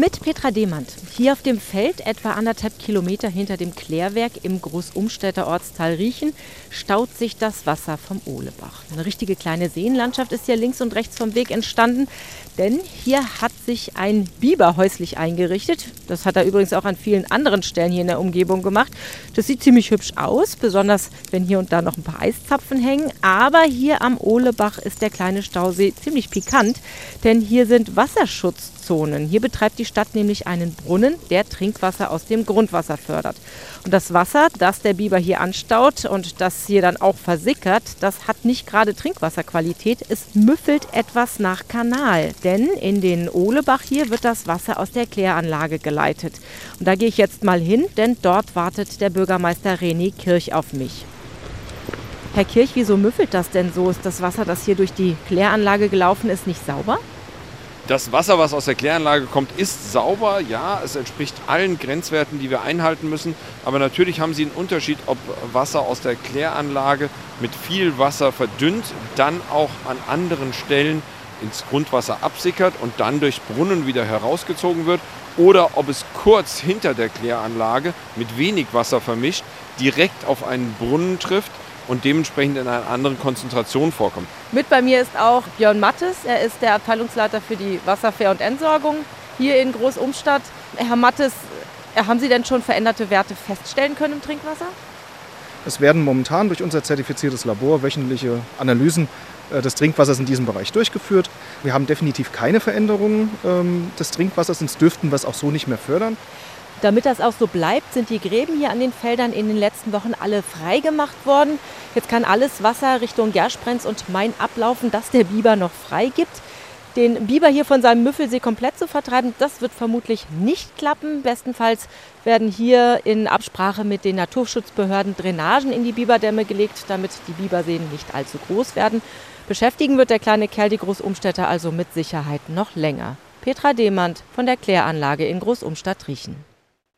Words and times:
Mit 0.00 0.20
Petra 0.20 0.52
Demand. 0.52 0.88
Hier 1.16 1.32
auf 1.32 1.42
dem 1.42 1.58
Feld, 1.58 2.06
etwa 2.06 2.34
anderthalb 2.34 2.78
Kilometer 2.78 3.28
hinter 3.28 3.56
dem 3.56 3.74
Klärwerk 3.74 4.30
im 4.44 4.60
Großumstädter 4.62 5.48
Ortsteil 5.48 5.96
Riechen, 5.96 6.34
staut 6.70 7.08
sich 7.18 7.36
das 7.36 7.66
Wasser 7.66 7.98
vom 7.98 8.20
Ohlebach. 8.24 8.84
Eine 8.92 9.04
richtige 9.04 9.34
kleine 9.34 9.68
Seenlandschaft 9.68 10.30
ist 10.30 10.46
hier 10.46 10.54
links 10.54 10.80
und 10.80 10.94
rechts 10.94 11.18
vom 11.18 11.34
Weg 11.34 11.50
entstanden, 11.50 12.06
denn 12.58 12.78
hier 13.04 13.40
hat 13.40 13.50
sich 13.66 13.96
ein 13.96 14.28
Biber 14.38 14.76
häuslich 14.76 15.18
eingerichtet. 15.18 15.86
Das 16.06 16.26
hat 16.26 16.36
er 16.36 16.44
übrigens 16.44 16.72
auch 16.74 16.84
an 16.84 16.94
vielen 16.94 17.28
anderen 17.28 17.64
Stellen 17.64 17.90
hier 17.90 18.02
in 18.02 18.06
der 18.06 18.20
Umgebung 18.20 18.62
gemacht. 18.62 18.92
Das 19.34 19.48
sieht 19.48 19.64
ziemlich 19.64 19.90
hübsch 19.90 20.12
aus, 20.14 20.54
besonders 20.54 21.10
wenn 21.32 21.42
hier 21.42 21.58
und 21.58 21.72
da 21.72 21.82
noch 21.82 21.96
ein 21.96 22.04
paar 22.04 22.20
Eiszapfen 22.22 22.80
hängen. 22.80 23.12
Aber 23.20 23.62
hier 23.62 24.00
am 24.02 24.16
Ohlebach 24.16 24.78
ist 24.78 25.02
der 25.02 25.10
kleine 25.10 25.42
Stausee 25.42 25.92
ziemlich 25.92 26.30
pikant, 26.30 26.78
denn 27.24 27.40
hier 27.40 27.66
sind 27.66 27.96
Wasserschutzzonen. 27.96 29.26
Hier 29.26 29.40
betreibt 29.40 29.78
die 29.78 29.87
Stadt 29.88 30.14
nämlich 30.14 30.46
einen 30.46 30.72
Brunnen, 30.74 31.16
der 31.30 31.48
Trinkwasser 31.48 32.10
aus 32.12 32.26
dem 32.26 32.46
Grundwasser 32.46 32.96
fördert. 32.96 33.36
Und 33.84 33.92
das 33.92 34.12
Wasser, 34.12 34.48
das 34.58 34.80
der 34.80 34.94
Biber 34.94 35.18
hier 35.18 35.40
anstaut 35.40 36.04
und 36.04 36.40
das 36.40 36.66
hier 36.66 36.82
dann 36.82 36.96
auch 36.98 37.16
versickert, 37.16 37.82
das 38.00 38.28
hat 38.28 38.44
nicht 38.44 38.66
gerade 38.66 38.94
Trinkwasserqualität. 38.94 40.04
Es 40.08 40.34
müffelt 40.34 40.86
etwas 40.92 41.40
nach 41.40 41.66
Kanal. 41.66 42.32
Denn 42.44 42.68
in 42.68 43.00
den 43.00 43.28
Ohlebach 43.28 43.82
hier 43.82 44.10
wird 44.10 44.24
das 44.24 44.46
Wasser 44.46 44.78
aus 44.78 44.92
der 44.92 45.06
Kläranlage 45.06 45.78
geleitet. 45.78 46.34
Und 46.78 46.86
da 46.86 46.94
gehe 46.94 47.08
ich 47.08 47.16
jetzt 47.16 47.42
mal 47.42 47.60
hin, 47.60 47.86
denn 47.96 48.16
dort 48.22 48.54
wartet 48.54 49.00
der 49.00 49.10
Bürgermeister 49.10 49.74
René 49.74 50.12
Kirch 50.14 50.54
auf 50.54 50.72
mich. 50.72 51.04
Herr 52.34 52.44
Kirch, 52.44 52.70
wieso 52.74 52.96
müffelt 52.96 53.34
das 53.34 53.50
denn 53.50 53.72
so? 53.72 53.90
Ist 53.90 54.04
das 54.04 54.20
Wasser, 54.20 54.44
das 54.44 54.64
hier 54.64 54.76
durch 54.76 54.92
die 54.92 55.16
Kläranlage 55.26 55.88
gelaufen 55.88 56.30
ist, 56.30 56.46
nicht 56.46 56.64
sauber? 56.64 56.98
Das 57.88 58.12
Wasser, 58.12 58.38
was 58.38 58.52
aus 58.52 58.66
der 58.66 58.74
Kläranlage 58.74 59.24
kommt, 59.24 59.50
ist 59.58 59.92
sauber. 59.92 60.40
Ja, 60.40 60.82
es 60.84 60.94
entspricht 60.94 61.34
allen 61.46 61.78
Grenzwerten, 61.78 62.38
die 62.38 62.50
wir 62.50 62.60
einhalten 62.60 63.08
müssen. 63.08 63.34
Aber 63.64 63.78
natürlich 63.78 64.20
haben 64.20 64.34
Sie 64.34 64.42
einen 64.42 64.50
Unterschied, 64.50 64.98
ob 65.06 65.16
Wasser 65.54 65.80
aus 65.80 66.02
der 66.02 66.14
Kläranlage 66.14 67.08
mit 67.40 67.50
viel 67.54 67.96
Wasser 67.96 68.30
verdünnt, 68.30 68.84
dann 69.16 69.40
auch 69.50 69.70
an 69.88 69.96
anderen 70.06 70.52
Stellen 70.52 71.02
ins 71.40 71.64
Grundwasser 71.70 72.18
absickert 72.20 72.74
und 72.82 72.92
dann 72.98 73.20
durch 73.20 73.40
Brunnen 73.40 73.86
wieder 73.86 74.04
herausgezogen 74.04 74.84
wird. 74.84 75.00
Oder 75.38 75.78
ob 75.78 75.88
es 75.88 76.04
kurz 76.12 76.58
hinter 76.58 76.92
der 76.92 77.08
Kläranlage 77.08 77.94
mit 78.16 78.36
wenig 78.36 78.66
Wasser 78.72 79.00
vermischt 79.00 79.44
direkt 79.80 80.26
auf 80.26 80.46
einen 80.46 80.74
Brunnen 80.78 81.18
trifft 81.18 81.52
und 81.88 82.04
dementsprechend 82.04 82.58
in 82.58 82.68
einer 82.68 82.86
anderen 82.88 83.18
Konzentration 83.18 83.90
vorkommt. 83.90 84.28
Mit 84.52 84.68
bei 84.68 84.82
mir 84.82 85.00
ist 85.00 85.18
auch 85.18 85.42
Björn 85.56 85.80
Mattes. 85.80 86.18
Er 86.24 86.42
ist 86.42 86.56
der 86.62 86.74
Abteilungsleiter 86.74 87.40
für 87.40 87.56
die 87.56 87.80
Wasserfair- 87.84 88.30
und 88.30 88.40
Entsorgung 88.40 88.96
hier 89.38 89.60
in 89.60 89.72
Großumstadt. 89.72 90.42
Herr 90.76 90.96
Mattes, 90.96 91.32
haben 91.96 92.20
Sie 92.20 92.28
denn 92.28 92.44
schon 92.44 92.62
veränderte 92.62 93.10
Werte 93.10 93.34
feststellen 93.34 93.94
können 93.96 94.14
im 94.14 94.22
Trinkwasser? 94.22 94.66
Es 95.66 95.80
werden 95.80 96.02
momentan 96.04 96.48
durch 96.48 96.62
unser 96.62 96.82
zertifiziertes 96.82 97.44
Labor 97.44 97.82
wöchentliche 97.82 98.40
Analysen 98.58 99.08
äh, 99.50 99.60
des 99.60 99.74
Trinkwassers 99.74 100.18
in 100.18 100.26
diesem 100.26 100.46
Bereich 100.46 100.72
durchgeführt. 100.72 101.28
Wir 101.62 101.74
haben 101.74 101.86
definitiv 101.86 102.32
keine 102.32 102.60
Veränderungen 102.60 103.30
ähm, 103.44 103.90
des 103.98 104.10
Trinkwassers 104.10 104.60
und 104.60 104.80
dürften 104.80 105.10
wir 105.10 105.16
es 105.16 105.24
auch 105.24 105.34
so 105.34 105.50
nicht 105.50 105.66
mehr 105.66 105.78
fördern. 105.78 106.16
Damit 106.80 107.06
das 107.06 107.20
auch 107.20 107.32
so 107.32 107.48
bleibt, 107.48 107.92
sind 107.92 108.08
die 108.08 108.20
Gräben 108.20 108.56
hier 108.56 108.70
an 108.70 108.78
den 108.78 108.92
Feldern 108.92 109.32
in 109.32 109.48
den 109.48 109.56
letzten 109.56 109.92
Wochen 109.92 110.12
alle 110.18 110.42
freigemacht 110.42 111.26
worden. 111.26 111.58
Jetzt 111.96 112.08
kann 112.08 112.24
alles 112.24 112.62
Wasser 112.62 113.00
Richtung 113.00 113.32
Gersprenz 113.32 113.84
und 113.84 114.08
Main 114.08 114.32
ablaufen, 114.38 114.92
das 114.92 115.10
der 115.10 115.24
Biber 115.24 115.56
noch 115.56 115.72
freigibt. 115.72 116.40
Den 116.94 117.26
Biber 117.26 117.48
hier 117.48 117.64
von 117.64 117.82
seinem 117.82 118.02
Müffelsee 118.02 118.40
komplett 118.40 118.78
zu 118.78 118.86
vertreiben, 118.86 119.34
das 119.38 119.60
wird 119.60 119.72
vermutlich 119.72 120.26
nicht 120.40 120.76
klappen. 120.78 121.22
Bestenfalls 121.22 121.88
werden 122.24 122.48
hier 122.50 123.00
in 123.04 123.26
Absprache 123.26 123.84
mit 123.84 124.04
den 124.04 124.16
Naturschutzbehörden 124.16 125.16
Drainagen 125.16 125.72
in 125.72 125.84
die 125.84 125.92
Biberdämme 125.92 126.44
gelegt, 126.44 126.84
damit 126.88 127.10
die 127.26 127.32
Biberseen 127.32 127.90
nicht 127.90 128.14
allzu 128.14 128.38
groß 128.46 128.76
werden. 128.76 129.02
Beschäftigen 129.48 129.98
wird 129.98 130.10
der 130.10 130.18
kleine 130.18 130.48
Kerl 130.48 130.68
die 130.70 130.78
Großumstädter 130.78 131.48
also 131.48 131.72
mit 131.72 131.92
Sicherheit 131.92 132.48
noch 132.48 132.74
länger. 132.74 133.16
Petra 133.40 133.72
Demand 133.72 134.22
von 134.34 134.46
der 134.46 134.56
Kläranlage 134.56 135.26
in 135.26 135.40
Großumstadt 135.40 136.08
Riechen. 136.08 136.36